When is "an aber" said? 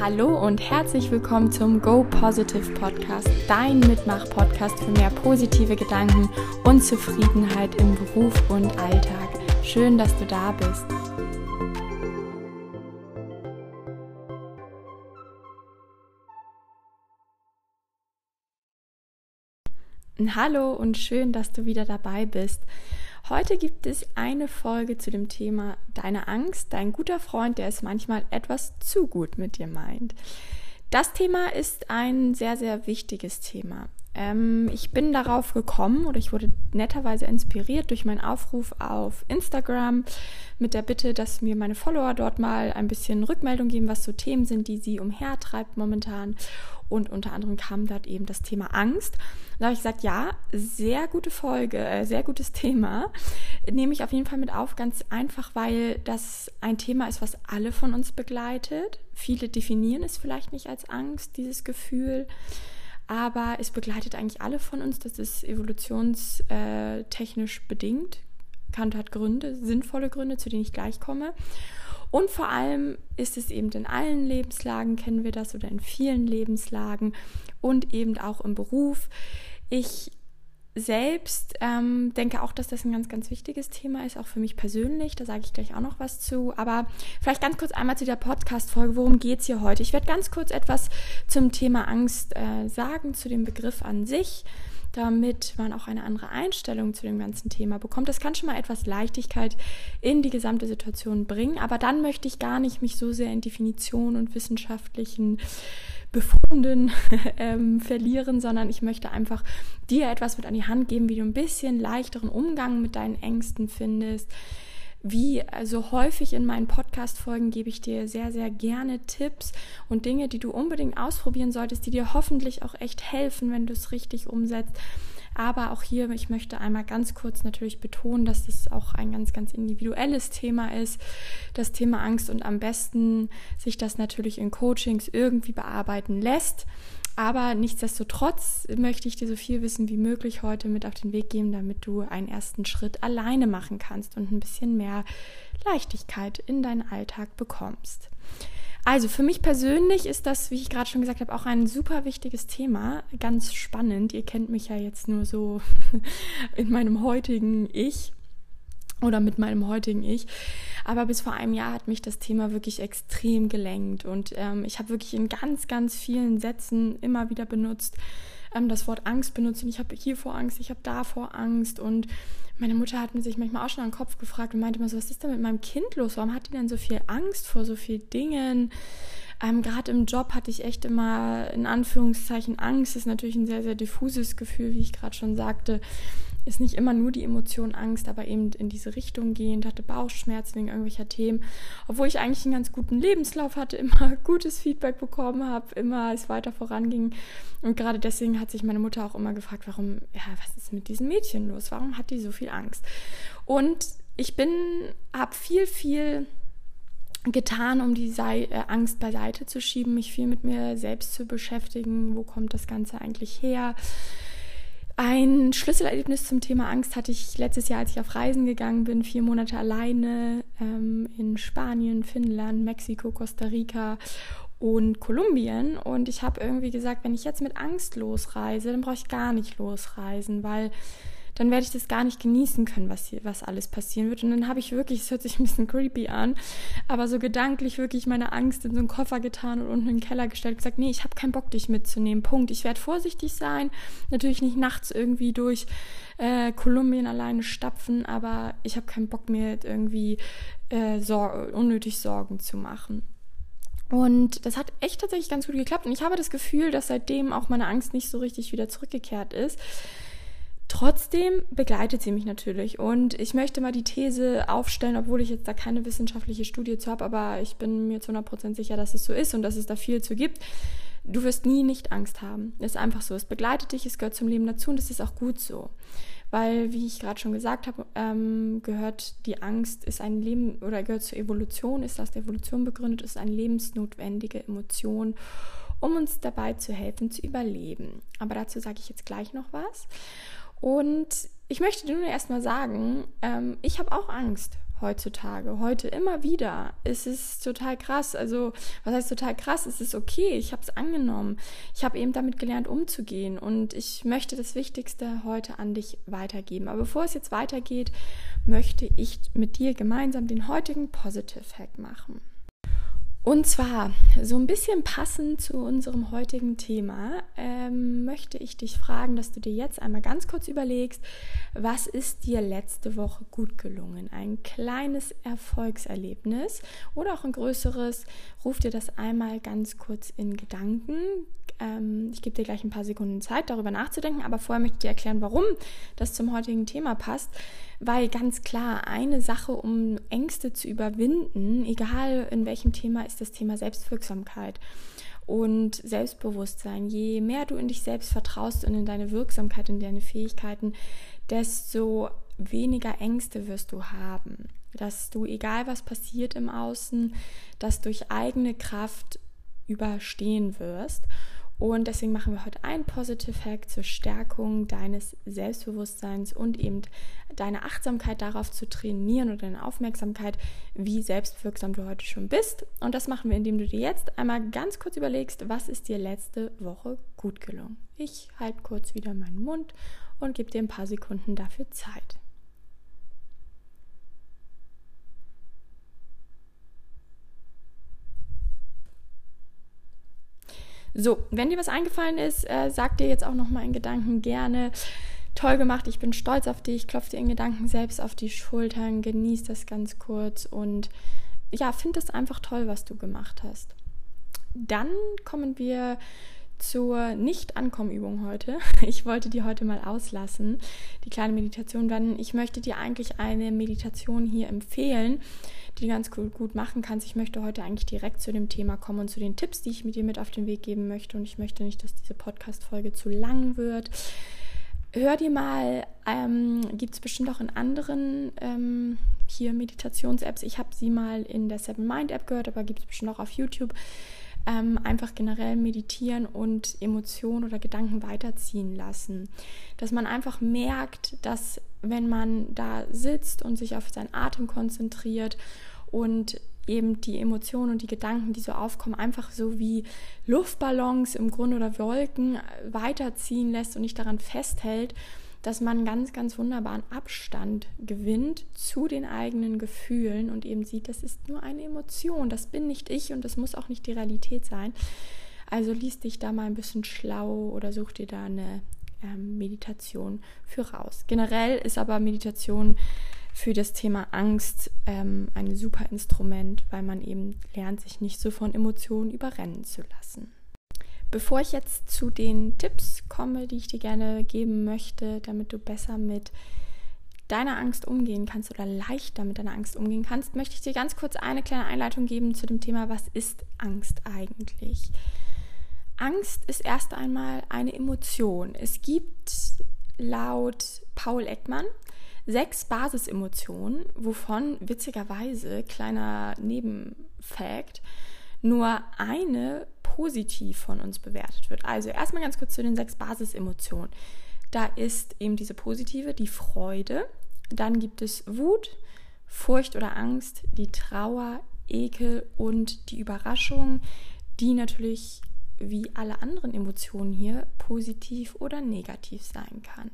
236.08-237.08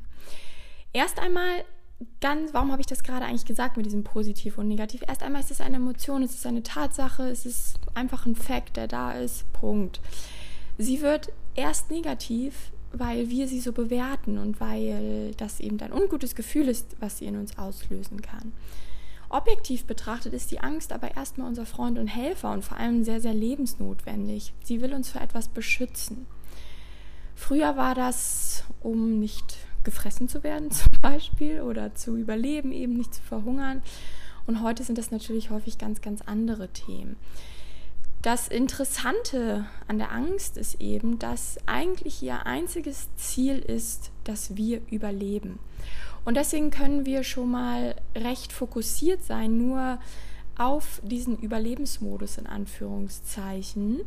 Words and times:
Erst 0.92 1.20
einmal 1.20 1.64
ganz, 2.20 2.54
warum 2.54 2.72
habe 2.72 2.80
ich 2.80 2.86
das 2.86 3.02
gerade 3.02 3.24
eigentlich 3.24 3.44
gesagt 3.44 3.76
mit 3.76 3.86
diesem 3.86 4.04
Positiv 4.04 4.58
und 4.58 4.68
Negativ? 4.68 5.02
Erst 5.06 5.22
einmal 5.22 5.42
ist 5.42 5.50
es 5.50 5.60
eine 5.60 5.76
Emotion, 5.76 6.22
es 6.22 6.34
ist 6.34 6.46
eine 6.46 6.62
Tatsache, 6.62 7.24
es 7.24 7.46
ist 7.46 7.78
einfach 7.94 8.26
ein 8.26 8.36
Fakt, 8.36 8.76
der 8.76 8.88
da 8.88 9.12
ist. 9.12 9.50
Punkt. 9.52 10.00
Sie 10.78 11.02
wird 11.02 11.32
erst 11.54 11.90
negativ, 11.90 12.72
weil 12.92 13.28
wir 13.28 13.48
sie 13.48 13.60
so 13.60 13.72
bewerten 13.72 14.38
und 14.38 14.60
weil 14.60 15.32
das 15.36 15.60
eben 15.60 15.80
ein 15.80 15.92
ungutes 15.92 16.34
Gefühl 16.34 16.68
ist, 16.68 16.96
was 17.00 17.18
sie 17.18 17.26
in 17.26 17.36
uns 17.36 17.58
auslösen 17.58 18.22
kann. 18.22 18.52
Objektiv 19.28 19.84
betrachtet 19.84 20.32
ist 20.32 20.50
die 20.50 20.58
Angst 20.58 20.92
aber 20.92 21.16
erstmal 21.16 21.46
unser 21.46 21.64
Freund 21.64 21.98
und 21.98 22.08
Helfer 22.08 22.50
und 22.52 22.64
vor 22.64 22.78
allem 22.78 23.04
sehr, 23.04 23.20
sehr 23.20 23.34
lebensnotwendig. 23.34 24.54
Sie 24.64 24.80
will 24.80 24.92
uns 24.92 25.10
vor 25.10 25.22
etwas 25.22 25.48
beschützen. 25.48 26.26
Früher 27.36 27.76
war 27.76 27.94
das, 27.94 28.64
um 28.80 29.20
nicht 29.20 29.56
gefressen 29.84 30.28
zu 30.28 30.42
werden 30.42 30.70
zum 30.70 30.92
Beispiel 31.00 31.62
oder 31.62 31.94
zu 31.94 32.16
überleben, 32.16 32.72
eben 32.72 32.94
nicht 32.94 33.14
zu 33.14 33.22
verhungern. 33.22 33.82
Und 34.46 34.62
heute 34.62 34.82
sind 34.82 34.98
das 34.98 35.10
natürlich 35.10 35.50
häufig 35.50 35.78
ganz, 35.78 36.00
ganz 36.00 36.22
andere 36.22 36.68
Themen. 36.68 37.16
Das 38.22 38.48
Interessante 38.48 39.64
an 39.88 39.98
der 39.98 40.12
Angst 40.12 40.58
ist 40.58 40.80
eben, 40.80 41.18
dass 41.18 41.56
eigentlich 41.66 42.22
ihr 42.22 42.44
einziges 42.46 43.08
Ziel 43.16 43.58
ist, 43.58 44.10
dass 44.24 44.56
wir 44.56 44.82
überleben. 44.90 45.58
Und 46.26 46.36
deswegen 46.36 46.70
können 46.70 47.06
wir 47.06 47.22
schon 47.22 47.50
mal 47.50 47.94
recht 48.14 48.52
fokussiert 48.52 49.24
sein, 49.24 49.56
nur 49.56 49.98
auf 50.58 51.00
diesen 51.02 51.38
Überlebensmodus 51.38 52.36
in 52.36 52.46
Anführungszeichen 52.46 54.02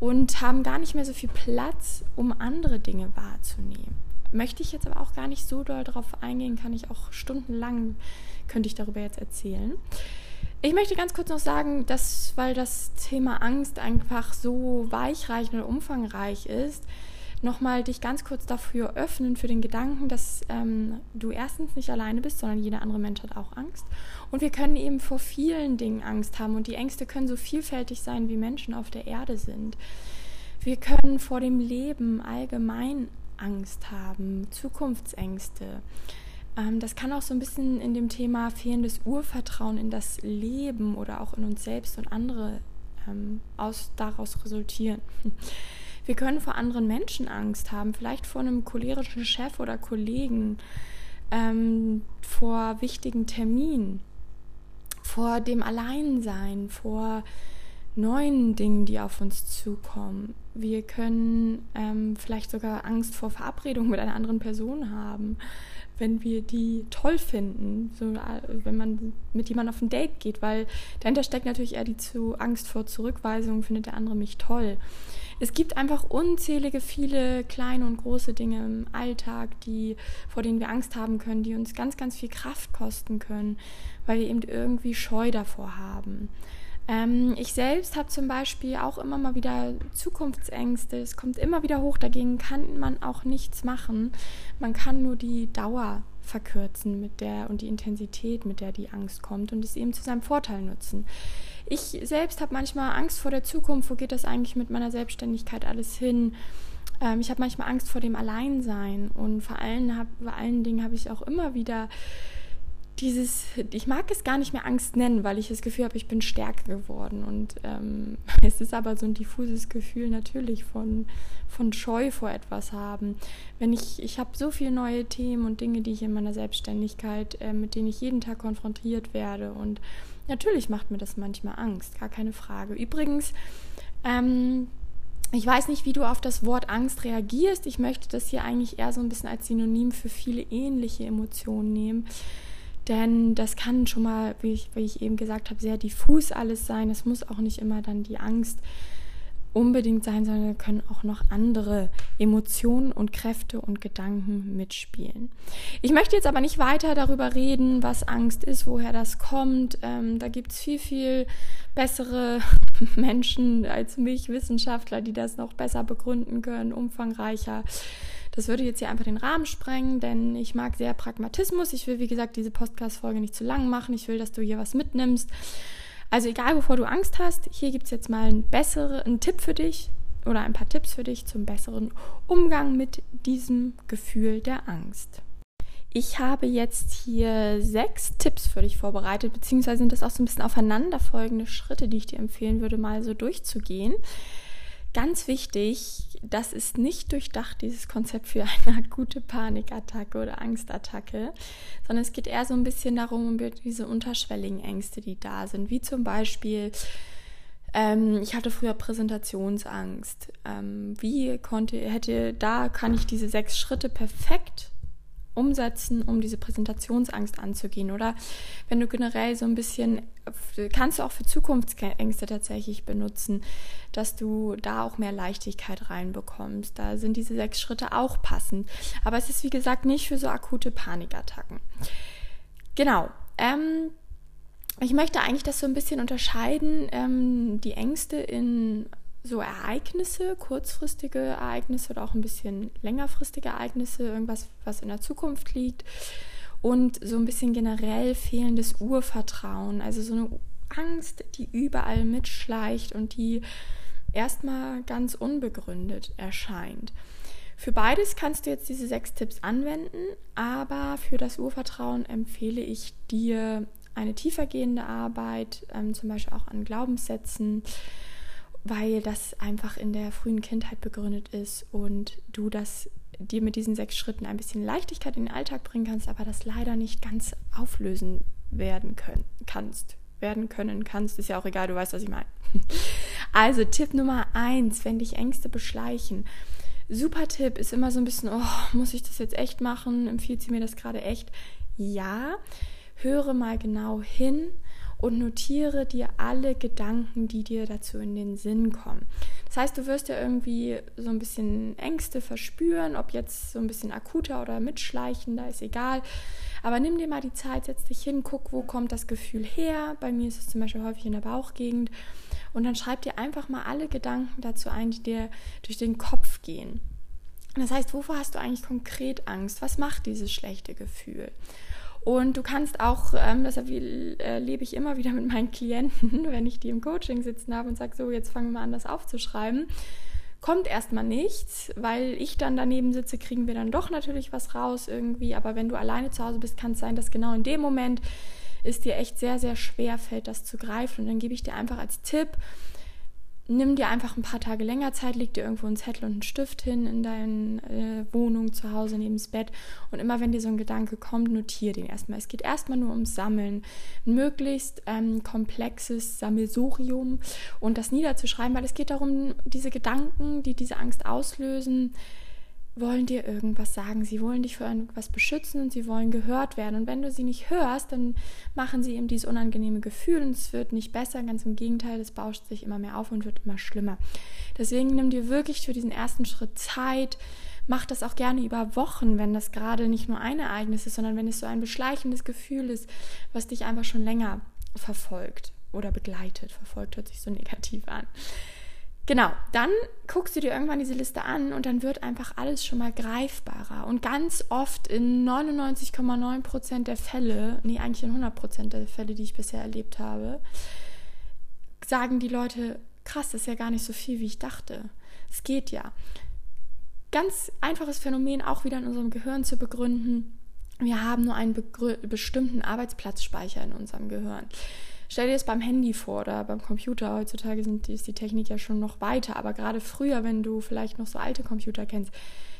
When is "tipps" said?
180.68-180.94, 188.18-188.46, 259.14-259.38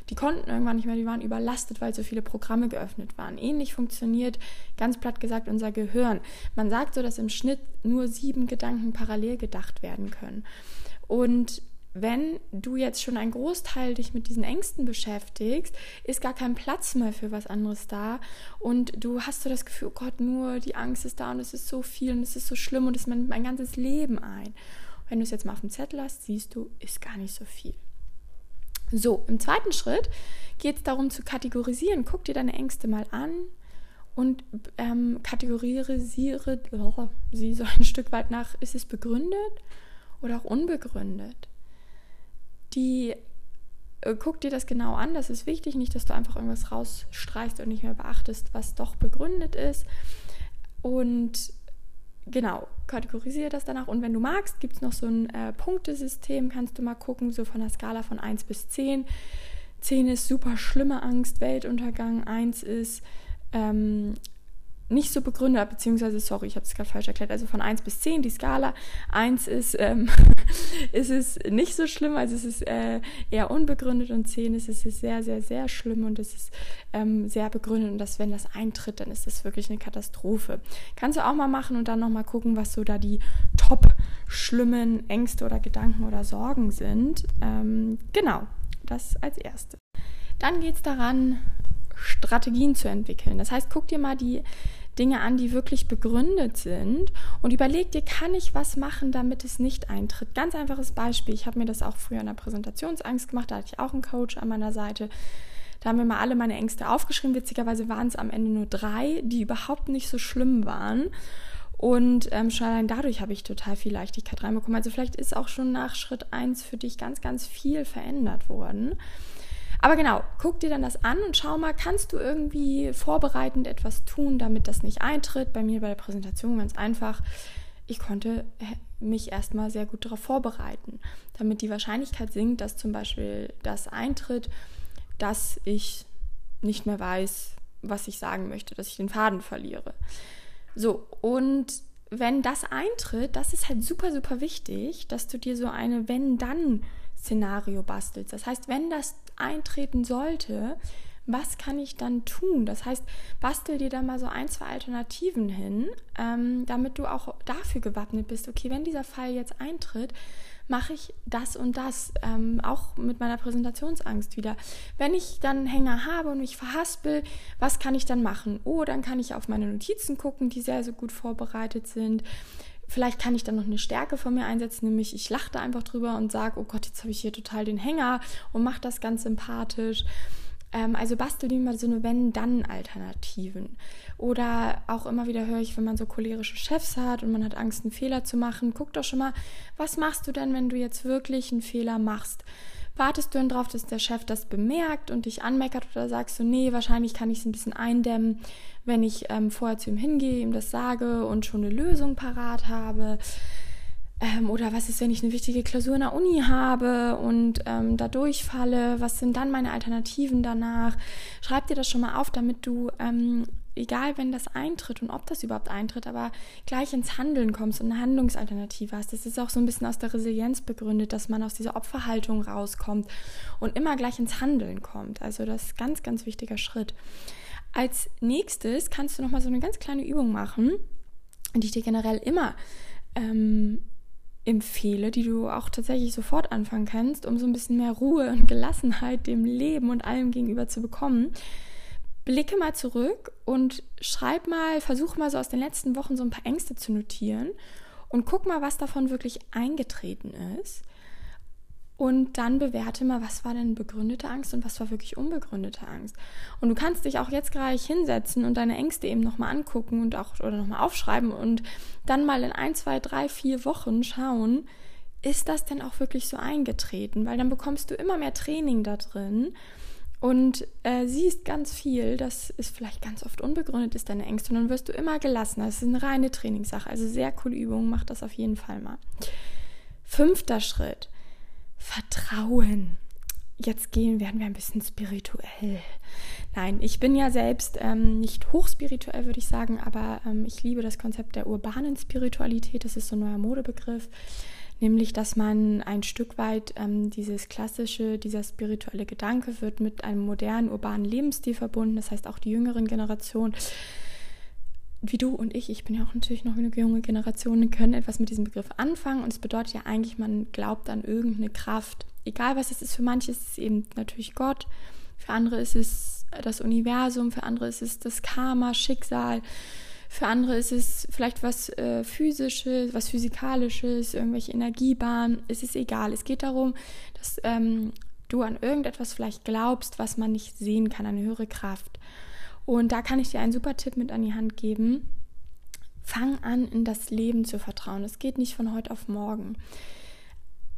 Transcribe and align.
die 0.09 0.15
konnten 0.15 0.49
irgendwann 0.49 0.77
nicht 0.77 0.87
mehr, 0.87 0.95
die 0.95 1.07
waren 1.07 1.21
überlastet, 1.21 1.81
weil 1.81 1.93
so 1.93 2.03
viele 2.03 2.23
Programme 2.23 2.69
geöffnet 2.69 3.19
waren. 3.19 3.39
Ähnlich 3.39 3.75
funktioniert, 3.75 4.39
ganz 4.77 4.99
platt 4.99 5.21
gesagt, 5.21 5.49
unser 5.49 5.73
Gehirn. 5.73 6.21
Man 6.55 6.71
sagt 6.71 6.95
so, 6.95 7.03
dass 7.03 7.19
im 7.19 7.29
Schnitt 7.29 7.59
nur 7.83 8.07
sieben 8.07 8.47
Gedanken 8.47 8.93
parallel 8.93 9.37
gedacht 9.37 9.83
werden 9.83 10.11
können. 10.11 10.45
Und 11.09 11.63
wenn 12.01 12.41
du 12.53 12.77
jetzt 12.77 13.03
schon 13.03 13.17
einen 13.17 13.31
Großteil 13.31 13.95
dich 13.95 14.15
mit 14.15 14.29
diesen 14.29 14.45
Ängsten 14.45 14.85
beschäftigst, 14.85 15.75
ist 16.05 16.21
gar 16.21 16.35
kein 16.35 16.55
Platz 16.55 16.95
mehr 16.95 17.13
für 17.13 17.31
was 17.31 17.47
anderes 17.47 17.87
da 17.87 18.21
und 18.59 18.93
du 18.97 19.23
hast 19.23 19.43
so 19.43 19.49
das 19.49 19.65
Gefühl, 19.65 19.89
oh 19.89 19.99
Gott, 19.99 20.21
nur 20.21 20.61
die 20.61 20.75
Angst 20.75 21.05
ist 21.05 21.21
da 21.21 21.31
und 21.31 21.41
es 21.41 21.55
ist 21.55 21.69
so 21.69 21.83
viel 21.83 22.13
und 22.13 22.23
es 22.23 22.37
ist 22.37 22.47
so 22.47 22.55
schlimm 22.55 22.87
und 22.87 22.97
es 22.97 23.07
nimmt 23.07 23.29
mein 23.29 23.45
ganzes 23.45 23.77
Leben 23.77 24.19
ein. 24.19 24.55
Wenn 25.09 25.19
du 25.19 25.25
es 25.25 25.31
jetzt 25.31 25.45
mal 25.45 25.53
auf 25.53 25.61
dem 25.61 25.71
Zettel 25.71 26.01
hast, 26.01 26.25
siehst 26.25 26.55
du, 26.55 26.71
ist 26.81 27.01
gar 27.01 27.17
nicht 27.17 27.35
so 27.35 27.45
viel. 27.45 27.75
So, 28.93 29.25
im 29.27 29.41
zweiten 29.41 29.73
Schritt 29.73 30.09
geht 30.59 30.77
es 30.77 30.83
darum 30.83 31.11
zu 31.11 31.23
kategorisieren. 31.23 32.05
Guck 32.05 32.25
dir 32.25 32.35
deine 32.35 32.53
Ängste 32.53 32.89
mal 32.89 33.07
an 33.11 33.33
und 34.15 34.45
ähm, 34.79 35.21
kategorisiere 35.23 36.01
oh, 36.73 37.09
sie 37.33 37.55
so 37.55 37.65
ein 37.65 37.85
Stück 37.85 38.13
weit 38.13 38.31
nach, 38.31 38.55
ist 38.61 38.75
es 38.75 38.85
begründet 38.85 39.37
oder 40.23 40.39
auch 40.39 40.45
unbegründet? 40.45 41.49
Die 42.77 43.17
äh, 44.03 44.15
guck 44.17 44.41
dir 44.41 44.51
das 44.51 44.67
genau 44.67 44.95
an, 44.95 45.15
das 45.15 45.31
ist 45.31 45.47
wichtig, 45.47 45.75
nicht, 45.75 45.95
dass 45.95 46.05
du 46.05 46.15
einfach 46.15 46.37
irgendwas 46.37 46.71
rausstreichst 46.71 47.61
und 47.61 47.69
nicht 47.69 47.83
mehr 47.83 47.95
beachtest, 47.95 48.55
was 48.55 48.75
doch 48.75 48.97
begründet 48.97 49.57
ist. 49.57 49.87
Und 50.83 51.53
genau, 52.27 52.69
kategorisiere 52.87 53.49
das 53.49 53.65
danach. 53.65 53.89
Und 53.89 54.03
wenn 54.03 54.13
du 54.13 54.21
magst, 54.21 54.61
gibt 54.61 54.75
es 54.77 54.83
noch 54.83 54.93
so 54.93 55.07
ein 55.07 55.29
äh, 55.31 55.53
Punktesystem, 55.53 56.49
kannst 56.49 56.79
du 56.79 56.83
mal 56.83 56.95
gucken, 56.95 57.33
so 57.33 57.45
von 57.45 57.61
der 57.61 57.71
Skala 57.71 58.03
von 58.03 58.21
1 58.21 58.45
bis 58.45 58.69
10. 58.69 59.05
10 59.81 60.09
ist 60.09 60.29
super 60.29 60.57
schlimme 60.57 61.03
Angst, 61.03 61.41
Weltuntergang, 61.41 62.25
1 62.25 62.63
ist 62.63 63.03
ähm, 63.53 64.15
nicht 64.89 65.13
so 65.13 65.21
begründet, 65.21 65.69
beziehungsweise, 65.69 66.21
sorry, 66.21 66.47
ich 66.47 66.57
habe 66.57 66.65
es 66.65 66.75
gerade 66.75 66.89
falsch 66.89 67.09
erklärt, 67.09 67.31
also 67.31 67.47
von 67.47 67.61
1 67.61 67.83
bis 67.83 68.01
10 68.01 68.23
die 68.23 68.31
Skala. 68.31 68.75
1 69.11 69.49
ist, 69.49 69.77
ähm, 69.79 70.09
ist 70.93 71.11
es 71.11 71.39
nicht 71.49 71.75
so 71.75 71.87
schlimm, 71.87 72.17
also 72.17 72.35
es 72.35 72.45
ist 72.45 72.67
äh, 72.67 73.01
eher 73.31 73.51
unbegründet 73.51 74.11
und 74.11 74.27
10 74.27 74.55
ist 74.55 74.69
es 74.69 74.85
ist 74.85 75.01
sehr, 75.01 75.23
sehr, 75.23 75.43
sehr 75.43 75.69
schlimm 75.69 76.05
und 76.05 76.19
es 76.19 76.35
ist 76.35 76.53
ähm, 76.93 77.29
sehr 77.29 77.51
begründet 77.51 77.93
und 77.93 77.99
dass, 77.99 78.19
wenn 78.19 78.31
das 78.31 78.47
eintritt, 78.55 79.01
dann 79.01 79.11
ist 79.11 79.27
das 79.27 79.45
wirklich 79.45 79.71
eine 79.71 79.79
Katastrophe. 79.79 80.61
Kannst 80.97 81.19
du 81.19 81.27
auch 81.27 81.35
mal 81.35 81.49
machen 81.49 81.77
und 81.77 81.89
dann 81.89 82.01
nochmal 82.01 82.25
gucken, 82.25 82.57
was 82.57 82.73
so 82.73 82.85
da 82.85 82.99
die 82.99 83.21
top 83.57 83.95
schlimmen 84.27 85.09
Ängste 85.09 85.45
oder 85.45 85.61
Gedanken 85.61 86.05
oder 86.05 86.25
Sorgen 86.25 86.71
sind. 86.71 87.25
Ähm, 87.43 87.99
genau, 88.13 88.43
das 88.85 89.17
als 89.23 89.39
erstes. 89.39 89.81
Dann 90.39 90.61
geht 90.61 90.77
es 90.77 90.83
daran, 90.83 91.39
Strategien 91.95 92.75
zu 92.75 92.89
entwickeln. 92.89 93.39
Das 93.39 93.51
heißt, 93.51 93.71
guck 93.71 93.89
dir 93.89 93.99
mal 93.99 94.17
die 94.17 94.43
Dinge 94.99 95.21
an, 95.21 95.37
die 95.37 95.53
wirklich 95.53 95.89
begründet 95.89 96.57
sind 96.57 97.13
und 97.43 97.53
überleg 97.53 97.91
dir, 97.93 98.03
kann 98.03 98.35
ich 98.35 98.55
was 98.55 98.77
machen, 98.77 99.13
damit 99.13 99.45
es 99.45 99.59
nicht 99.59 99.91
eintritt. 99.91 100.35
Ganz 100.35 100.55
einfaches 100.55 100.93
Beispiel. 100.93 101.35
Ich 101.35 101.47
habe 101.47 101.59
mir 101.59 101.67
das 101.67 101.83
auch 101.83 101.97
früher 101.97 102.21
in 102.21 102.27
der 102.27 102.35
Präsentationsangst 102.35 103.29
gemacht, 103.29 103.51
da 103.51 103.57
hatte 103.57 103.69
ich 103.73 103.79
auch 103.79 103.93
einen 103.93 104.03
Coach 104.03 104.37
an 104.39 104.49
meiner 104.49 104.73
Seite. 104.73 105.09
Da 105.81 105.91
haben 105.91 105.99
wir 105.99 106.05
mal 106.05 106.19
alle 106.19 106.35
meine 106.35 106.55
Ängste 106.57 106.89
aufgeschrieben. 106.89 107.37
Witzigerweise 107.37 107.89
waren 107.89 108.09
es 108.09 108.17
am 108.17 108.31
Ende 108.31 108.51
nur 108.51 108.67
drei, 108.67 109.21
die 109.23 109.43
überhaupt 109.43 109.89
nicht 109.89 110.09
so 110.09 110.19
schlimm 110.19 110.65
waren. 110.65 111.11
Und 111.79 112.29
ähm, 112.33 112.51
schon 112.51 112.67
allein 112.67 112.89
dadurch 112.89 113.21
habe 113.21 113.33
ich 113.33 113.43
total 113.43 113.77
viel 113.77 113.93
Leichtigkeit 113.93 114.43
reinbekommen. 114.43 114.77
Also 114.77 114.91
vielleicht 114.91 115.17
ist 115.17 115.37
auch 115.37 115.49
schon 115.49 115.73
nach 115.73 115.95
Schritt 115.95 116.33
eins 116.33 116.63
für 116.63 116.79
dich 116.79 116.97
ganz, 116.97 117.21
ganz 117.21 117.47
viel 117.47 117.85
verändert 117.85 118.49
worden. 118.49 118.95
Aber 119.81 119.97
genau, 119.97 120.23
guck 120.39 120.61
dir 120.61 120.71
dann 120.71 120.83
das 120.83 121.05
an 121.05 121.19
und 121.27 121.37
schau 121.37 121.59
mal, 121.59 121.75
kannst 121.75 122.13
du 122.13 122.17
irgendwie 122.19 122.93
vorbereitend 122.93 123.67
etwas 123.67 124.05
tun, 124.05 124.39
damit 124.39 124.69
das 124.69 124.83
nicht 124.83 125.03
eintritt? 125.03 125.53
Bei 125.53 125.63
mir 125.63 125.81
bei 125.81 125.89
der 125.89 125.95
Präsentation 125.95 126.59
ganz 126.59 126.77
einfach. 126.77 127.21
Ich 127.87 127.99
konnte 127.99 128.45
mich 128.99 129.31
erstmal 129.31 129.71
sehr 129.71 129.87
gut 129.87 130.05
darauf 130.05 130.21
vorbereiten, 130.21 131.01
damit 131.39 131.63
die 131.63 131.71
Wahrscheinlichkeit 131.71 132.33
sinkt, 132.33 132.61
dass 132.61 132.77
zum 132.77 132.93
Beispiel 132.93 133.53
das 133.63 133.89
eintritt, 133.89 134.49
dass 135.19 135.61
ich 135.65 136.07
nicht 136.63 136.87
mehr 136.87 136.99
weiß, 136.99 137.51
was 137.83 138.09
ich 138.09 138.19
sagen 138.19 138.49
möchte, 138.49 138.75
dass 138.75 138.89
ich 138.89 138.97
den 138.97 139.09
Faden 139.09 139.41
verliere. 139.41 139.95
So, 140.75 141.07
und 141.21 141.67
wenn 142.11 142.43
das 142.43 142.65
eintritt, 142.65 143.37
das 143.37 143.53
ist 143.53 143.69
halt 143.69 143.85
super, 143.85 144.11
super 144.13 144.41
wichtig, 144.41 145.07
dass 145.09 145.29
du 145.29 145.39
dir 145.39 145.57
so 145.57 145.69
eine 145.69 146.09
Wenn-Dann- 146.09 146.83
Szenario 147.19 147.83
bastelst. 147.83 148.33
Das 148.33 148.47
heißt, 148.47 148.69
wenn 148.69 148.91
das 148.91 149.17
eintreten 149.37 150.05
sollte, 150.05 150.77
was 151.27 151.59
kann 151.59 151.79
ich 151.79 151.97
dann 151.97 152.25
tun? 152.25 152.67
Das 152.67 152.85
heißt, 152.85 153.05
bastel 153.41 153.79
dir 153.79 153.89
da 153.89 154.03
mal 154.03 154.19
so 154.19 154.27
ein, 154.27 154.49
zwei 154.49 154.67
Alternativen 154.67 155.49
hin, 155.49 155.89
ähm, 156.19 156.67
damit 156.67 156.99
du 156.99 157.07
auch 157.07 157.35
dafür 157.45 157.81
gewappnet 157.81 158.29
bist. 158.29 158.49
Okay, 158.49 158.71
wenn 158.71 158.85
dieser 158.85 159.05
Fall 159.05 159.31
jetzt 159.33 159.61
eintritt, 159.61 160.13
mache 160.69 160.93
ich 160.93 161.15
das 161.27 161.57
und 161.57 161.77
das, 161.77 162.13
ähm, 162.23 162.61
auch 162.63 162.97
mit 162.97 163.21
meiner 163.21 163.37
Präsentationsangst 163.37 164.37
wieder. 164.37 164.57
Wenn 164.99 165.15
ich 165.15 165.39
dann 165.41 165.59
einen 165.59 165.67
Hänger 165.67 166.07
habe 166.07 166.31
und 166.31 166.39
mich 166.39 166.57
verhaspel, 166.57 167.23
was 167.59 167.79
kann 167.79 167.95
ich 167.95 168.05
dann 168.05 168.23
machen? 168.23 168.61
Oh, 168.65 168.85
dann 168.85 169.03
kann 169.03 169.19
ich 169.19 169.35
auf 169.35 169.49
meine 169.49 169.67
Notizen 169.67 170.19
gucken, 170.19 170.49
die 170.49 170.61
sehr, 170.61 170.83
sehr 170.83 170.93
gut 170.93 171.13
vorbereitet 171.13 171.87
sind. 171.87 172.25
Vielleicht 172.89 173.19
kann 173.19 173.35
ich 173.35 173.45
dann 173.45 173.57
noch 173.57 173.67
eine 173.67 173.79
Stärke 173.79 174.17
von 174.17 174.35
mir 174.35 174.47
einsetzen, 174.47 174.87
nämlich 174.87 175.15
ich 175.15 175.29
lache 175.29 175.51
da 175.51 175.61
einfach 175.61 175.83
drüber 175.83 176.17
und 176.17 176.31
sage, 176.31 176.61
oh 176.61 176.65
Gott, 176.65 176.87
jetzt 176.87 177.01
habe 177.01 177.11
ich 177.11 177.21
hier 177.21 177.33
total 177.33 177.65
den 177.65 177.79
Hänger 177.79 178.21
und 178.53 178.63
mache 178.63 178.81
das 178.81 179.01
ganz 179.01 179.25
sympathisch. 179.25 180.05
Ähm, 180.73 180.95
also 180.95 181.17
bastel 181.17 181.49
dir 181.49 181.59
mal 181.59 181.79
so 181.79 181.87
eine 181.87 182.03
Wenn-Dann-Alternativen. 182.03 183.77
Oder 184.19 184.83
auch 184.87 185.07
immer 185.07 185.27
wieder 185.27 185.47
höre 185.47 185.61
ich, 185.61 185.77
wenn 185.77 185.85
man 185.85 185.97
so 185.97 186.07
cholerische 186.07 186.57
Chefs 186.57 186.97
hat 186.97 187.23
und 187.23 187.33
man 187.33 187.45
hat 187.45 187.57
Angst, 187.57 187.85
einen 187.85 187.93
Fehler 187.93 188.25
zu 188.25 188.37
machen, 188.37 188.75
guck 188.75 188.93
doch 188.93 189.05
schon 189.05 189.19
mal, 189.19 189.33
was 189.77 189.97
machst 189.97 190.27
du 190.27 190.33
denn, 190.33 190.55
wenn 190.55 190.69
du 190.69 190.77
jetzt 190.77 191.05
wirklich 191.05 191.53
einen 191.53 191.63
Fehler 191.63 191.99
machst? 191.99 192.45
Wartest 192.97 193.35
du 193.35 193.39
dann 193.39 193.49
drauf, 193.49 193.69
dass 193.69 193.85
der 193.85 193.99
Chef 193.99 194.25
das 194.25 194.47
bemerkt 194.47 195.11
und 195.11 195.27
dich 195.27 195.43
anmeckert 195.43 195.87
oder 195.95 196.09
sagst 196.09 196.39
du, 196.39 196.45
nee, 196.45 196.73
wahrscheinlich 196.73 197.13
kann 197.13 197.31
ich 197.31 197.41
es 197.41 197.45
ein 197.45 197.53
bisschen 197.53 197.75
eindämmen, 197.75 198.41
wenn 198.85 199.03
ich 199.03 199.27
ähm, 199.29 199.51
vorher 199.51 199.77
zu 199.77 199.91
ihm 199.91 199.99
hingehe, 199.99 200.41
ihm 200.41 200.53
das 200.53 200.71
sage 200.71 201.27
und 201.27 201.45
schon 201.45 201.65
eine 201.65 201.75
Lösung 201.75 202.15
parat 202.15 202.69
habe? 202.69 203.19
Ähm, 204.21 204.49
oder 204.49 204.73
was 204.73 204.89
ist, 204.89 205.01
wenn 205.03 205.11
ich 205.11 205.23
eine 205.23 205.33
wichtige 205.33 205.63
Klausur 205.63 205.95
in 205.95 206.01
der 206.01 206.15
Uni 206.15 206.41
habe 206.41 207.17
und 207.17 207.61
ähm, 207.67 207.99
da 207.99 208.09
durchfalle? 208.09 208.99
Was 208.99 209.19
sind 209.19 209.37
dann 209.37 209.51
meine 209.51 209.73
Alternativen 209.73 210.43
danach? 210.43 210.97
Schreib 211.43 211.67
dir 211.67 211.75
das 211.75 211.91
schon 211.91 212.01
mal 212.01 212.17
auf, 212.17 212.31
damit 212.31 212.67
du, 212.67 212.91
ähm, 212.99 213.45
egal 213.77 214.17
wenn 214.19 214.33
das 214.33 214.49
eintritt 214.49 215.03
und 215.03 215.11
ob 215.11 215.27
das 215.27 215.43
überhaupt 215.43 215.69
eintritt, 215.69 216.07
aber 216.07 216.33
gleich 216.67 216.93
ins 216.93 217.19
Handeln 217.19 217.53
kommst 217.53 217.81
und 217.81 217.93
eine 217.93 218.01
Handlungsalternative 218.01 218.97
hast. 218.97 219.13
Das 219.13 219.27
ist 219.27 219.39
auch 219.39 219.51
so 219.51 219.61
ein 219.61 219.67
bisschen 219.67 219.87
aus 219.87 219.99
der 219.99 220.13
Resilienz 220.13 220.63
begründet, 220.63 221.13
dass 221.13 221.29
man 221.29 221.43
aus 221.43 221.55
dieser 221.55 221.77
Opferhaltung 221.77 222.43
rauskommt 222.43 223.07
und 223.61 223.77
immer 223.77 223.97
gleich 223.97 224.19
ins 224.19 224.41
Handeln 224.41 224.83
kommt. 224.83 225.23
Also 225.23 225.45
das 225.45 225.65
ist 225.65 225.75
ein 225.75 225.87
ganz, 225.87 226.03
ganz 226.03 226.27
wichtiger 226.27 226.59
Schritt. 226.59 226.95
Als 227.73 228.09
nächstes 228.21 228.91
kannst 228.91 229.19
du 229.19 229.23
nochmal 229.23 229.43
so 229.43 229.49
eine 229.49 229.61
ganz 229.61 229.79
kleine 229.79 230.07
Übung 230.07 230.33
machen, 230.33 230.73
die 231.55 231.67
ich 231.67 231.73
dir 231.73 231.83
generell 231.83 232.17
immer 232.17 232.55
ähm, 233.15 233.83
empfehle, 234.47 235.11
die 235.11 235.25
du 235.25 235.49
auch 235.49 235.69
tatsächlich 235.69 236.15
sofort 236.15 236.53
anfangen 236.53 236.87
kannst, 236.87 237.27
um 237.27 237.37
so 237.37 237.47
ein 237.47 237.53
bisschen 237.53 237.77
mehr 237.77 237.93
Ruhe 237.93 238.31
und 238.31 238.47
Gelassenheit 238.47 239.27
dem 239.27 239.45
Leben 239.45 239.91
und 239.91 240.05
allem 240.05 240.31
gegenüber 240.31 240.69
zu 240.69 240.81
bekommen. 240.81 241.33
Blicke 242.27 242.59
mal 242.59 242.75
zurück 242.75 243.33
und 243.45 243.85
schreib 244.01 244.49
mal, 244.49 244.81
versuch 244.81 245.17
mal 245.17 245.31
so 245.31 245.39
aus 245.39 245.49
den 245.49 245.61
letzten 245.61 245.95
Wochen 245.95 246.17
so 246.17 246.25
ein 246.25 246.31
paar 246.31 246.45
Ängste 246.45 246.75
zu 246.75 246.93
notieren 246.93 247.53
und 248.09 248.27
guck 248.27 248.47
mal, 248.47 248.61
was 248.61 248.77
davon 248.77 249.11
wirklich 249.11 249.39
eingetreten 249.53 250.35
ist. 250.61 250.83
Und 251.97 252.37
dann 252.37 252.59
bewerte 252.59 253.05
mal, 253.05 253.23
was 253.23 253.45
war 253.45 253.55
denn 253.55 253.77
begründete 253.77 254.29
Angst 254.29 254.53
und 254.53 254.65
was 254.65 254.81
war 254.81 254.91
wirklich 254.91 255.17
unbegründete 255.17 255.87
Angst. 255.87 256.17
Und 256.61 256.69
du 256.69 256.75
kannst 256.75 257.05
dich 257.05 257.21
auch 257.21 257.31
jetzt 257.31 257.53
gleich 257.53 257.87
hinsetzen 257.87 258.45
und 258.45 258.55
deine 258.55 258.77
Ängste 258.77 259.07
eben 259.07 259.21
nochmal 259.21 259.55
angucken 259.55 260.03
und 260.03 260.17
auch 260.17 260.41
oder 260.41 260.59
nochmal 260.59 260.81
aufschreiben 260.81 261.31
und 261.31 261.63
dann 262.07 262.27
mal 262.27 262.43
in 262.43 262.53
ein, 262.53 262.75
zwei, 262.75 262.99
drei, 262.99 263.29
vier 263.29 263.65
Wochen 263.65 264.03
schauen, 264.03 264.69
ist 265.23 265.49
das 265.49 265.65
denn 265.65 265.81
auch 265.81 266.01
wirklich 266.01 266.29
so 266.29 266.37
eingetreten? 266.37 267.25
Weil 267.25 267.39
dann 267.39 267.49
bekommst 267.49 267.91
du 267.91 267.95
immer 267.95 268.19
mehr 268.19 268.35
Training 268.35 268.83
da 268.83 268.97
drin 268.97 269.55
und 270.21 270.67
äh, 270.83 271.07
siehst 271.07 271.45
ganz 271.45 271.73
viel, 271.73 272.17
das 272.17 272.51
ist 272.51 272.75
vielleicht 272.75 273.03
ganz 273.03 273.25
oft 273.25 273.41
unbegründet 273.43 273.95
ist, 273.95 274.09
deine 274.09 274.25
Ängste. 274.25 274.51
Und 274.51 274.57
dann 274.57 274.71
wirst 274.71 274.89
du 274.89 274.93
immer 274.93 275.19
gelassener. 275.19 275.67
Das 275.67 275.83
ist 275.83 275.89
eine 275.89 276.03
reine 276.03 276.31
Trainingssache. 276.31 276.89
Also 276.89 277.07
sehr 277.07 277.33
coole 277.33 277.57
Übung, 277.57 277.91
mach 277.91 278.05
das 278.05 278.23
auf 278.23 278.33
jeden 278.33 278.57
Fall 278.57 278.81
mal. 278.81 278.99
Fünfter 280.05 280.61
Schritt 280.61 281.11
Vertrauen. 281.77 282.97
Jetzt 283.59 283.91
gehen 283.91 284.21
werden 284.21 284.39
wir 284.39 284.47
ein 284.47 284.53
bisschen 284.53 284.83
spirituell. 284.83 285.81
Nein, 286.55 286.79
ich 286.81 287.01
bin 287.01 287.15
ja 287.17 287.31
selbst 287.31 287.79
ähm, 287.81 288.21
nicht 288.21 288.53
hochspirituell, 288.53 289.25
würde 289.25 289.39
ich 289.39 289.47
sagen, 289.47 289.81
aber 289.81 290.21
ähm, 290.27 290.45
ich 290.47 290.63
liebe 290.63 290.83
das 290.83 290.99
Konzept 290.99 291.37
der 291.37 291.47
urbanen 291.47 291.97
Spiritualität. 291.97 292.85
Das 292.85 292.97
ist 292.97 293.09
so 293.09 293.17
ein 293.17 293.21
neuer 293.21 293.39
Modebegriff, 293.39 294.09
nämlich, 294.81 295.13
dass 295.13 295.37
man 295.37 295.83
ein 295.83 296.03
Stück 296.03 296.39
weit 296.39 296.75
ähm, 296.77 297.11
dieses 297.11 297.49
klassische, 297.49 298.19
dieser 298.19 298.43
spirituelle 298.43 299.07
Gedanke 299.07 299.61
wird 299.61 299.81
mit 299.81 300.05
einem 300.05 300.21
modernen 300.21 300.71
urbanen 300.71 301.05
Lebensstil 301.05 301.55
verbunden. 301.55 301.97
Das 301.97 302.11
heißt, 302.11 302.27
auch 302.27 302.39
die 302.39 302.51
jüngeren 302.51 302.87
Generationen 302.87 303.55
wie 305.03 305.19
du 305.19 305.35
und 305.35 305.55
ich, 305.55 305.71
ich 305.71 305.85
bin 305.85 305.97
ja 305.97 306.05
auch 306.05 306.15
natürlich 306.15 306.45
noch 306.45 306.57
eine 306.57 306.71
junge 306.75 307.01
Generation, 307.01 307.71
können 307.71 307.95
etwas 307.95 308.19
mit 308.19 308.31
diesem 308.31 308.45
Begriff 308.45 308.69
anfangen. 308.77 309.23
Und 309.23 309.33
es 309.33 309.39
bedeutet 309.39 309.75
ja 309.75 309.81
eigentlich, 309.85 310.19
man 310.19 310.51
glaubt 310.53 310.89
an 310.89 311.05
irgendeine 311.05 311.51
Kraft. 311.51 312.07
Egal 312.25 312.57
was 312.57 312.71
es 312.71 312.83
ist, 312.83 312.97
für 312.97 313.03
manche 313.03 313.31
ist 313.31 313.49
es 313.49 313.59
eben 313.59 313.87
natürlich 313.95 314.35
Gott, 314.35 314.67
für 315.17 315.33
andere 315.33 315.61
ist 315.61 315.77
es 315.77 316.27
das 316.43 316.61
Universum, 316.61 317.31
für 317.31 317.43
andere 317.43 317.69
ist 317.69 317.83
es 317.83 317.99
das 317.99 318.23
Karma, 318.23 318.75
Schicksal, 318.75 319.43
für 320.17 320.27
andere 320.27 320.57
ist 320.57 320.73
es 320.73 321.07
vielleicht 321.11 321.43
was 321.43 321.69
äh, 321.69 322.03
Physisches, 322.03 322.95
was 322.95 323.11
Physikalisches, 323.11 324.15
irgendwelche 324.15 324.53
Energiebahnen. 324.53 325.43
Es 325.47 325.63
ist 325.63 325.77
egal. 325.77 326.11
Es 326.15 326.25
geht 326.25 326.43
darum, 326.43 326.73
dass 327.13 327.39
ähm, 327.45 327.93
du 328.29 328.41
an 328.41 328.57
irgendetwas 328.63 329.13
vielleicht 329.13 329.45
glaubst, 329.45 329.99
was 329.99 330.17
man 330.17 330.33
nicht 330.33 330.57
sehen 330.57 330.89
kann, 330.89 331.05
eine 331.05 331.21
höhere 331.21 331.47
Kraft. 331.47 331.99
Und 332.65 332.93
da 332.93 333.03
kann 333.03 333.19
ich 333.19 333.29
dir 333.29 333.41
einen 333.41 333.53
super 333.53 333.77
Tipp 333.77 333.99
mit 333.99 334.11
an 334.11 334.23
die 334.23 334.33
Hand 334.33 334.57
geben. 334.57 335.07
Fang 336.03 336.43
an, 336.43 336.67
in 336.67 336.87
das 336.87 337.11
Leben 337.11 337.45
zu 337.45 337.59
vertrauen. 337.59 338.03
Es 338.03 338.19
geht 338.19 338.39
nicht 338.39 338.57
von 338.57 338.73
heute 338.73 338.93
auf 338.93 339.09
morgen. 339.09 339.59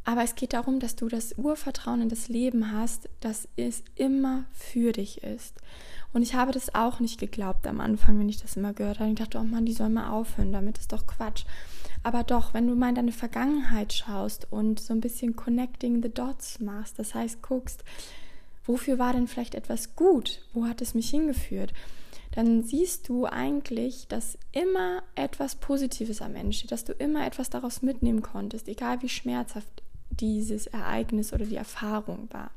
Aber 0.09 0.23
es 0.23 0.33
geht 0.33 0.53
darum, 0.53 0.79
dass 0.79 0.95
du 0.95 1.07
das 1.07 1.37
Urvertrauen 1.37 2.01
in 2.01 2.09
das 2.09 2.29
Leben 2.29 2.71
hast, 2.71 3.07
dass 3.19 3.47
es 3.57 3.83
immer 3.93 4.45
für 4.53 4.91
dich 4.91 5.21
ist. 5.21 5.53
Und 6.13 6.23
ich 6.23 6.33
habe 6.33 6.51
das 6.51 6.73
auch 6.73 6.99
nicht 6.99 7.19
geglaubt 7.19 7.67
am 7.67 7.79
Anfang, 7.79 8.17
wenn 8.17 8.27
ich 8.27 8.41
das 8.41 8.57
immer 8.57 8.73
gehört 8.73 8.97
habe. 8.97 9.11
Ich 9.11 9.19
dachte, 9.19 9.37
oh 9.37 9.43
Mann, 9.43 9.67
die 9.67 9.73
sollen 9.73 9.93
mal 9.93 10.09
aufhören, 10.09 10.51
damit 10.51 10.79
ist 10.79 10.93
doch 10.93 11.05
Quatsch. 11.05 11.45
Aber 12.01 12.23
doch, 12.23 12.55
wenn 12.55 12.65
du 12.65 12.73
mal 12.73 12.89
in 12.89 12.95
deine 12.95 13.11
Vergangenheit 13.11 13.93
schaust 13.93 14.47
und 14.51 14.79
so 14.79 14.95
ein 14.95 14.99
bisschen 14.99 15.35
Connecting 15.35 16.01
the 16.01 16.09
Dots 16.11 16.59
machst, 16.59 16.97
das 16.97 17.13
heißt, 17.13 17.43
guckst, 17.43 17.83
wofür 18.65 18.97
war 18.97 19.13
denn 19.13 19.27
vielleicht 19.27 19.53
etwas 19.53 19.95
gut? 19.95 20.41
Wo 20.55 20.65
hat 20.65 20.81
es 20.81 20.95
mich 20.95 21.11
hingeführt? 21.11 21.71
Dann 22.31 22.63
siehst 22.63 23.09
du 23.09 23.27
eigentlich, 23.27 24.07
dass 24.07 24.39
immer 24.53 25.03
etwas 25.13 25.53
Positives 25.53 26.23
am 26.23 26.35
Ende 26.35 26.53
steht, 26.53 26.71
dass 26.71 26.83
du 26.83 26.93
immer 26.93 27.27
etwas 27.27 27.51
daraus 27.51 27.83
mitnehmen 27.83 28.23
konntest, 28.23 28.67
egal 28.67 29.03
wie 29.03 29.09
schmerzhaft 29.09 29.83
dieses 30.19 30.67
Ereignis 30.67 31.33
oder 31.33 31.45
die 31.45 31.55
Erfahrung 31.55 32.27
war. 32.31 32.51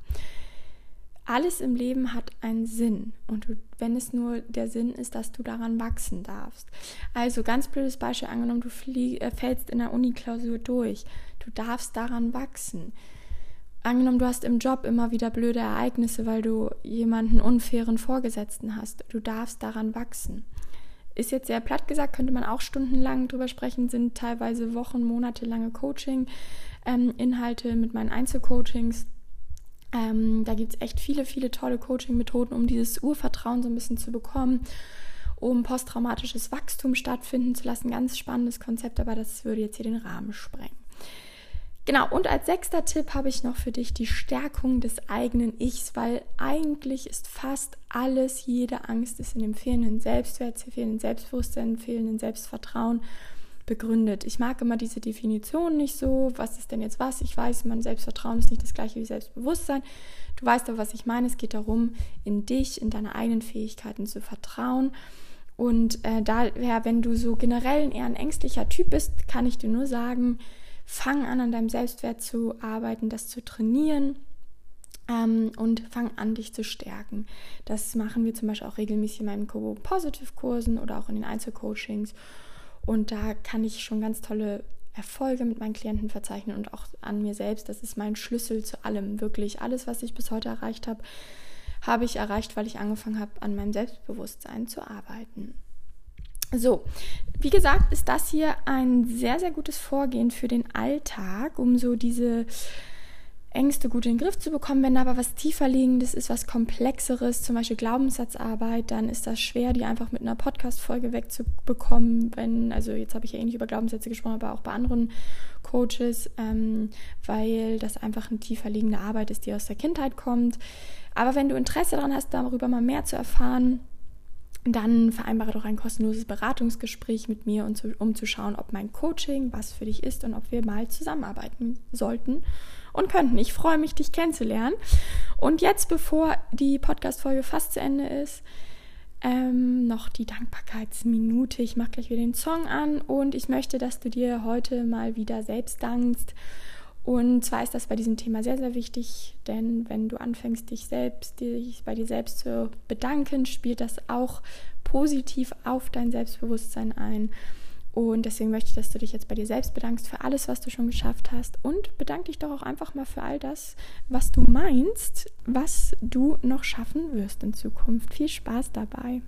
Alles 1.25 1.61
im 1.61 1.77
Leben 1.77 2.14
hat 2.14 2.31
einen 2.40 2.66
Sinn 2.66 3.12
und 3.29 3.48
du, 3.48 3.57
wenn 3.79 3.96
es 3.96 4.12
nur 4.12 4.40
der 4.40 4.68
Sinn 4.68 4.92
ist, 4.92 5.14
dass 5.14 5.31
du 5.31 5.42
daran 5.42 5.79
wachsen 5.79 6.25
darfst. 6.25 6.66
Also 7.14 7.44
ganz 7.44 7.68
blödes 7.68 7.96
Beispiel 7.96 8.29
angenommen, 8.29 8.61
du 8.61 8.70
flieg, 8.70 9.22
äh, 9.22 9.31
fällst 9.31 9.70
in 9.70 9.79
der 9.79 9.92
Uni-Klausur 9.92 10.59
durch. 10.59 11.05
Du 11.38 11.51
darfst 11.53 11.96
daran 11.96 12.35
wachsen 12.35 12.92
angenommen, 13.83 14.18
du 14.18 14.27
hast 14.27 14.44
im 14.44 14.59
Job 14.59 14.85
immer 14.85 15.11
wieder 15.11 15.31
blöde 15.31 15.61
Ereignisse, 15.61 16.27
weil 16.27 16.42
du 16.42 16.70
jemanden 16.83 17.40
unfairen 17.40 17.98
Vorgesetzten 17.98 18.77
hast. 18.77 19.05
Du 19.09 19.20
darfst 19.20 19.62
daran 19.62 19.94
wachsen. 19.94 20.44
Ist 21.14 21.31
jetzt 21.31 21.48
sehr 21.48 21.61
platt 21.61 21.88
gesagt, 21.88 22.14
könnte 22.14 22.33
man 22.33 22.44
auch 22.44 22.62
stundenlang 22.62 23.29
drüber 23.29 23.48
sprechen, 23.48 23.88
sind 23.90 24.14
teilweise 24.14 24.75
Wochen, 24.75 25.03
Monate 25.03 25.44
lange 25.44 25.70
Coaching-Inhalte 25.70 26.33
ähm, 26.87 27.14
mit 27.16 27.95
meinen 27.95 28.11
Einzelcoachings. 28.11 29.07
Ähm, 29.92 30.45
da 30.45 30.55
gibt 30.55 30.75
es 30.75 30.81
echt 30.81 31.01
viele, 31.01 31.25
viele 31.25 31.51
tolle 31.51 31.79
Coaching-Methoden, 31.79 32.55
um 32.55 32.66
dieses 32.66 33.03
Urvertrauen 33.03 33.62
so 33.62 33.68
ein 33.68 33.75
bisschen 33.75 33.99
zu 33.99 34.11
bekommen, 34.11 34.61
um 35.37 35.62
posttraumatisches 35.62 36.51
Wachstum 36.51 36.95
stattfinden 36.95 37.55
zu 37.55 37.64
lassen. 37.64 37.90
Ganz 37.90 38.16
spannendes 38.16 38.59
Konzept, 38.59 39.01
aber 39.01 39.14
das 39.14 39.45
würde 39.45 39.61
jetzt 39.61 39.77
hier 39.77 39.85
den 39.85 39.97
Rahmen 39.97 40.33
sprengen. 40.33 40.77
Genau, 41.85 42.09
und 42.11 42.29
als 42.29 42.47
sechster 42.47 42.85
Tipp 42.85 43.12
habe 43.12 43.29
ich 43.29 43.42
noch 43.42 43.57
für 43.57 43.73
dich 43.73 43.92
die 43.92 44.07
Stärkung 44.07 44.81
des 44.81 45.09
eigenen 45.09 45.61
Ichs, 45.61 45.97
weil 45.97 46.23
eigentlich 46.37 47.09
ist 47.09 47.27
fast 47.27 47.77
alles, 47.88 48.47
jede 48.47 48.88
Angst 48.88 49.18
ist 49.18 49.35
in 49.35 49.42
dem 49.42 49.55
fehlenden 49.55 49.99
Selbstwert, 49.99 50.61
fehlenden 50.61 51.01
Selbstbewusstsein, 51.01 51.77
fehlenden 51.77 52.21
Selbstvertrauen 52.21 53.03
begründet. 53.66 54.25
Ich 54.25 54.38
mag 54.38 54.61
immer 54.61 54.77
diese 54.77 55.01
Definition 55.01 55.77
nicht 55.77 55.96
so, 55.96 56.33
was 56.37 56.59
ist 56.59 56.72
denn 56.72 56.81
jetzt 56.81 56.98
was? 57.01 57.20
Ich 57.20 57.37
weiß, 57.37 57.64
mein 57.64 57.83
Selbstvertrauen 57.83 58.38
ist 58.38 58.51
nicht 58.51 58.62
das 58.62 58.75
gleiche 58.75 59.01
wie 59.01 59.05
Selbstbewusstsein. 59.05 59.83
Du 60.37 60.46
weißt 60.46 60.68
aber, 60.68 60.79
was 60.79 60.94
ich 60.94 61.07
meine. 61.07 61.27
Es 61.27 61.37
geht 61.37 61.55
darum, 61.55 61.94
in 62.25 62.46
dich, 62.46 62.83
in 62.83 62.90
deine 62.90 63.14
eigenen 63.14 63.42
Fähigkeiten 63.42 64.07
zu 64.07 64.20
vertrauen. 64.20 64.92
Und 65.57 66.05
äh, 66.05 66.22
daher, 66.22 66.85
wenn 66.85 67.03
du 67.03 67.14
so 67.14 67.37
generell 67.37 67.94
eher 67.94 68.07
ein 68.07 68.16
ängstlicher 68.16 68.68
Typ 68.68 68.90
bist, 68.90 69.29
kann 69.29 69.46
ich 69.46 69.59
dir 69.59 69.68
nur 69.68 69.87
sagen, 69.87 70.38
Fang 70.85 71.25
an, 71.25 71.40
an 71.40 71.53
deinem 71.53 71.68
Selbstwert 71.68 72.20
zu 72.20 72.61
arbeiten, 72.61 73.09
das 73.09 73.29
zu 73.29 73.42
trainieren. 73.42 74.16
ähm, 75.09 75.53
und 75.57 75.83
fang 75.90 76.11
an, 76.16 76.35
dich 76.35 76.55
zu 76.55 76.64
stärken. 76.64 77.27
Das 77.64 77.94
machen 77.94 78.25
wir 78.25 78.35
zum 78.35 78.48
Beispiel 78.48 78.68
auch 78.68 78.79
regelmäßig 78.79 79.20
in 79.20 79.27
meinen 79.27 79.46
Co-Positive-Kursen 79.46 80.79
oder 80.79 80.98
auch 80.98 81.09
in 81.09 81.16
den 81.16 81.25
Einzelcoachings. 81.25 82.14
Und 82.85 83.11
da 83.11 83.35
kann 83.35 83.64
ich 83.64 83.83
schon 83.83 84.01
ganz 84.01 84.21
tolle 84.21 84.64
Erfolge 84.95 85.45
mit 85.45 85.59
meinen 85.59 85.73
Klienten 85.73 86.11
verzeichnen 86.11 86.57
und 86.57 86.75
auch 86.75 86.85
an 87.01 87.23
mir 87.23 87.35
selbst. 87.35 87.68
Das 87.68 87.83
ist 87.83 87.97
mein 87.97 88.16
Schlüssel 88.16 88.64
zu 88.64 88.85
allem. 88.85 89.21
Wirklich 89.21 89.62
alles, 89.62 89.87
was 89.87 90.03
ich 90.03 90.14
bis 90.14 90.31
heute 90.31 90.49
erreicht 90.49 90.87
habe, 90.87 91.03
habe 91.83 92.05
ich 92.05 92.16
erreicht, 92.16 92.57
weil 92.57 92.66
ich 92.66 92.79
angefangen 92.79 93.18
habe, 93.18 93.31
an 93.40 93.55
meinem 93.55 93.73
Selbstbewusstsein 93.73 94.66
zu 94.66 94.83
arbeiten. 94.83 95.55
So, 96.55 96.85
wie 97.40 97.51
gesagt, 97.51 97.92
ist 97.92 98.09
das 98.09 98.29
hier 98.29 98.55
ein 98.66 99.07
sehr, 99.07 99.40
sehr 99.40 99.51
gutes 99.51 99.79
Vorgehen 99.79 100.31
für 100.31 100.49
den 100.49 100.64
Alltag, 100.75 101.59
um 101.59 101.79
so 101.79 101.97
diese 101.97 102.45
Ängste 103.55 103.88
gut 103.88 104.07
in 104.07 104.17
den 104.17 104.25
Griff 104.25 104.38
zu 104.38 104.51
bekommen. 104.51 104.83
Wenn 104.83 104.97
aber 104.97 105.17
was 105.17 105.35
tiefer 105.35 105.69
liegendes 105.69 106.15
ist, 106.15 106.31
was 106.31 106.47
komplexeres, 106.47 107.43
zum 107.43 107.55
Beispiel 107.55 107.77
Glaubenssatzarbeit, 107.77 108.91
dann 108.91 109.09
ist 109.09 109.27
das 109.27 109.41
schwer, 109.41 109.73
die 109.73 109.85
einfach 109.85 110.12
mit 110.12 110.23
einer 110.23 110.35
Podcast-Folge 110.35 111.12
wegzubekommen. 111.12 112.31
Wenn, 112.35 112.73
also 112.73 112.93
jetzt 112.93 113.15
habe 113.15 113.25
ich 113.25 113.33
ja 113.33 113.38
eh 113.38 113.45
nicht 113.45 113.55
über 113.55 113.67
Glaubenssätze 113.67 114.09
gesprochen, 114.09 114.35
aber 114.35 114.53
auch 114.53 114.61
bei 114.61 114.73
anderen 114.73 115.11
Coaches, 115.62 116.31
ähm, 116.38 116.91
weil 117.27 117.79
das 117.79 117.97
einfach 117.97 118.31
eine 118.31 118.41
tiefer 118.41 118.71
liegende 118.71 118.99
Arbeit 118.99 119.31
ist, 119.31 119.47
die 119.47 119.55
aus 119.55 119.67
der 119.67 119.77
Kindheit 119.77 120.17
kommt. 120.17 120.59
Aber 121.15 121.35
wenn 121.35 121.49
du 121.49 121.57
Interesse 121.57 121.97
daran 121.97 122.15
hast, 122.15 122.33
darüber 122.33 122.69
mal 122.69 122.83
mehr 122.83 123.05
zu 123.05 123.17
erfahren, 123.17 123.81
dann 124.65 125.11
vereinbare 125.11 125.51
doch 125.51 125.65
ein 125.65 125.77
kostenloses 125.77 126.25
Beratungsgespräch 126.25 127.29
mit 127.29 127.47
mir, 127.47 127.69
um 127.99 128.15
zu 128.15 128.27
schauen, 128.27 128.55
ob 128.55 128.73
mein 128.73 128.93
Coaching 128.93 129.53
was 129.53 129.73
für 129.73 129.87
dich 129.87 130.05
ist 130.05 130.23
und 130.23 130.35
ob 130.35 130.53
wir 130.53 130.65
mal 130.65 130.87
zusammenarbeiten 130.87 131.81
sollten 131.91 132.45
und 132.92 133.09
könnten. 133.09 133.38
Ich 133.38 133.52
freue 133.52 133.78
mich, 133.78 133.94
dich 133.94 134.12
kennenzulernen. 134.12 134.74
Und 135.38 135.61
jetzt, 135.61 135.88
bevor 135.88 136.37
die 136.52 136.78
Podcast-Folge 136.78 137.42
fast 137.42 137.72
zu 137.72 137.81
Ende 137.81 138.07
ist, 138.07 138.42
ähm, 139.22 139.87
noch 139.87 140.09
die 140.09 140.26
Dankbarkeitsminute. 140.26 141.62
Ich 141.62 141.76
mache 141.76 141.90
gleich 141.92 142.11
wieder 142.11 142.20
den 142.20 142.35
Song 142.35 142.66
an 142.66 143.00
und 143.00 143.35
ich 143.35 143.48
möchte, 143.48 143.78
dass 143.78 144.00
du 144.00 144.11
dir 144.11 144.44
heute 144.44 144.85
mal 144.85 145.16
wieder 145.16 145.42
selbst 145.42 145.83
dankst. 145.83 146.35
Und 147.05 147.44
zwar 147.44 147.62
ist 147.62 147.74
das 147.74 147.87
bei 147.87 147.96
diesem 147.96 148.16
Thema 148.16 148.44
sehr, 148.44 148.59
sehr 148.59 148.74
wichtig, 148.74 149.35
denn 149.48 149.88
wenn 149.88 150.09
du 150.09 150.20
anfängst, 150.20 150.70
dich 150.70 150.87
selbst, 150.87 151.40
dich 151.40 151.83
bei 151.85 151.96
dir 151.96 152.07
selbst 152.07 152.40
zu 152.40 152.70
bedanken, 152.87 153.44
spielt 153.44 153.81
das 153.81 153.96
auch 154.09 154.40
positiv 154.85 155.52
auf 155.64 155.90
dein 155.90 156.12
Selbstbewusstsein 156.12 156.92
ein. 156.92 157.31
Und 157.92 158.22
deswegen 158.22 158.50
möchte 158.50 158.70
ich, 158.70 158.74
dass 158.74 158.90
du 158.90 158.98
dich 158.98 159.12
jetzt 159.12 159.28
bei 159.28 159.35
dir 159.35 159.46
selbst 159.46 159.74
bedankst 159.74 160.09
für 160.09 160.22
alles, 160.22 160.48
was 160.48 160.61
du 160.61 160.70
schon 160.70 160.87
geschafft 160.87 161.31
hast. 161.31 161.59
Und 161.62 161.96
bedank 161.98 162.24
dich 162.24 162.38
doch 162.38 162.50
auch 162.50 162.62
einfach 162.62 162.94
mal 162.94 163.05
für 163.05 163.22
all 163.22 163.38
das, 163.38 163.76
was 164.09 164.33
du 164.33 164.42
meinst, 164.42 165.31
was 165.44 165.92
du 166.00 166.38
noch 166.42 166.64
schaffen 166.64 167.12
wirst 167.12 167.42
in 167.42 167.52
Zukunft. 167.52 168.14
Viel 168.14 168.28
Spaß 168.28 168.72
dabei. 168.72 169.20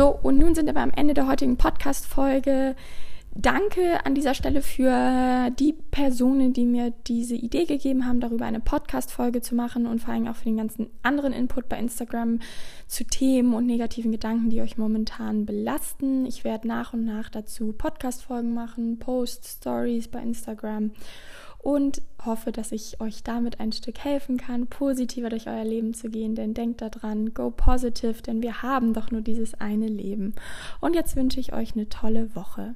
So, 0.00 0.18
und 0.22 0.38
nun 0.38 0.54
sind 0.54 0.64
wir 0.64 0.74
am 0.80 0.92
Ende 0.96 1.12
der 1.12 1.28
heutigen 1.28 1.58
Podcast-Folge. 1.58 2.74
Danke 3.34 4.06
an 4.06 4.14
dieser 4.14 4.32
Stelle 4.32 4.62
für 4.62 5.50
die 5.50 5.74
Personen, 5.74 6.54
die 6.54 6.64
mir 6.64 6.94
diese 7.06 7.34
Idee 7.34 7.66
gegeben 7.66 8.06
haben, 8.06 8.18
darüber 8.18 8.46
eine 8.46 8.60
Podcast-Folge 8.60 9.42
zu 9.42 9.54
machen 9.54 9.84
und 9.84 10.00
vor 10.00 10.14
allem 10.14 10.26
auch 10.26 10.36
für 10.36 10.46
den 10.46 10.56
ganzen 10.56 10.88
anderen 11.02 11.34
Input 11.34 11.68
bei 11.68 11.78
Instagram 11.78 12.38
zu 12.86 13.04
Themen 13.04 13.52
und 13.52 13.66
negativen 13.66 14.10
Gedanken, 14.10 14.48
die 14.48 14.62
euch 14.62 14.78
momentan 14.78 15.44
belasten. 15.44 16.24
Ich 16.24 16.44
werde 16.44 16.66
nach 16.66 16.94
und 16.94 17.04
nach 17.04 17.28
dazu 17.28 17.74
Podcast-Folgen 17.74 18.54
machen, 18.54 18.98
Posts, 18.98 19.58
Stories 19.58 20.08
bei 20.08 20.22
Instagram 20.22 20.92
und 21.62 22.00
hoffe, 22.24 22.52
dass 22.52 22.72
ich 22.72 23.00
euch 23.00 23.22
damit 23.22 23.60
ein 23.60 23.72
Stück 23.72 23.98
helfen 23.98 24.38
kann, 24.38 24.66
positiver 24.66 25.28
durch 25.28 25.46
euer 25.46 25.64
Leben 25.64 25.94
zu 25.94 26.08
gehen. 26.08 26.34
Denn 26.34 26.54
denkt 26.54 26.80
daran, 26.80 27.34
go 27.34 27.50
positive, 27.50 28.22
denn 28.22 28.42
wir 28.42 28.62
haben 28.62 28.94
doch 28.94 29.10
nur 29.10 29.20
dieses 29.20 29.54
eine 29.54 29.88
Leben. 29.88 30.34
Und 30.80 30.94
jetzt 30.94 31.16
wünsche 31.16 31.40
ich 31.40 31.52
euch 31.52 31.74
eine 31.74 31.88
tolle 31.88 32.34
Woche. 32.34 32.74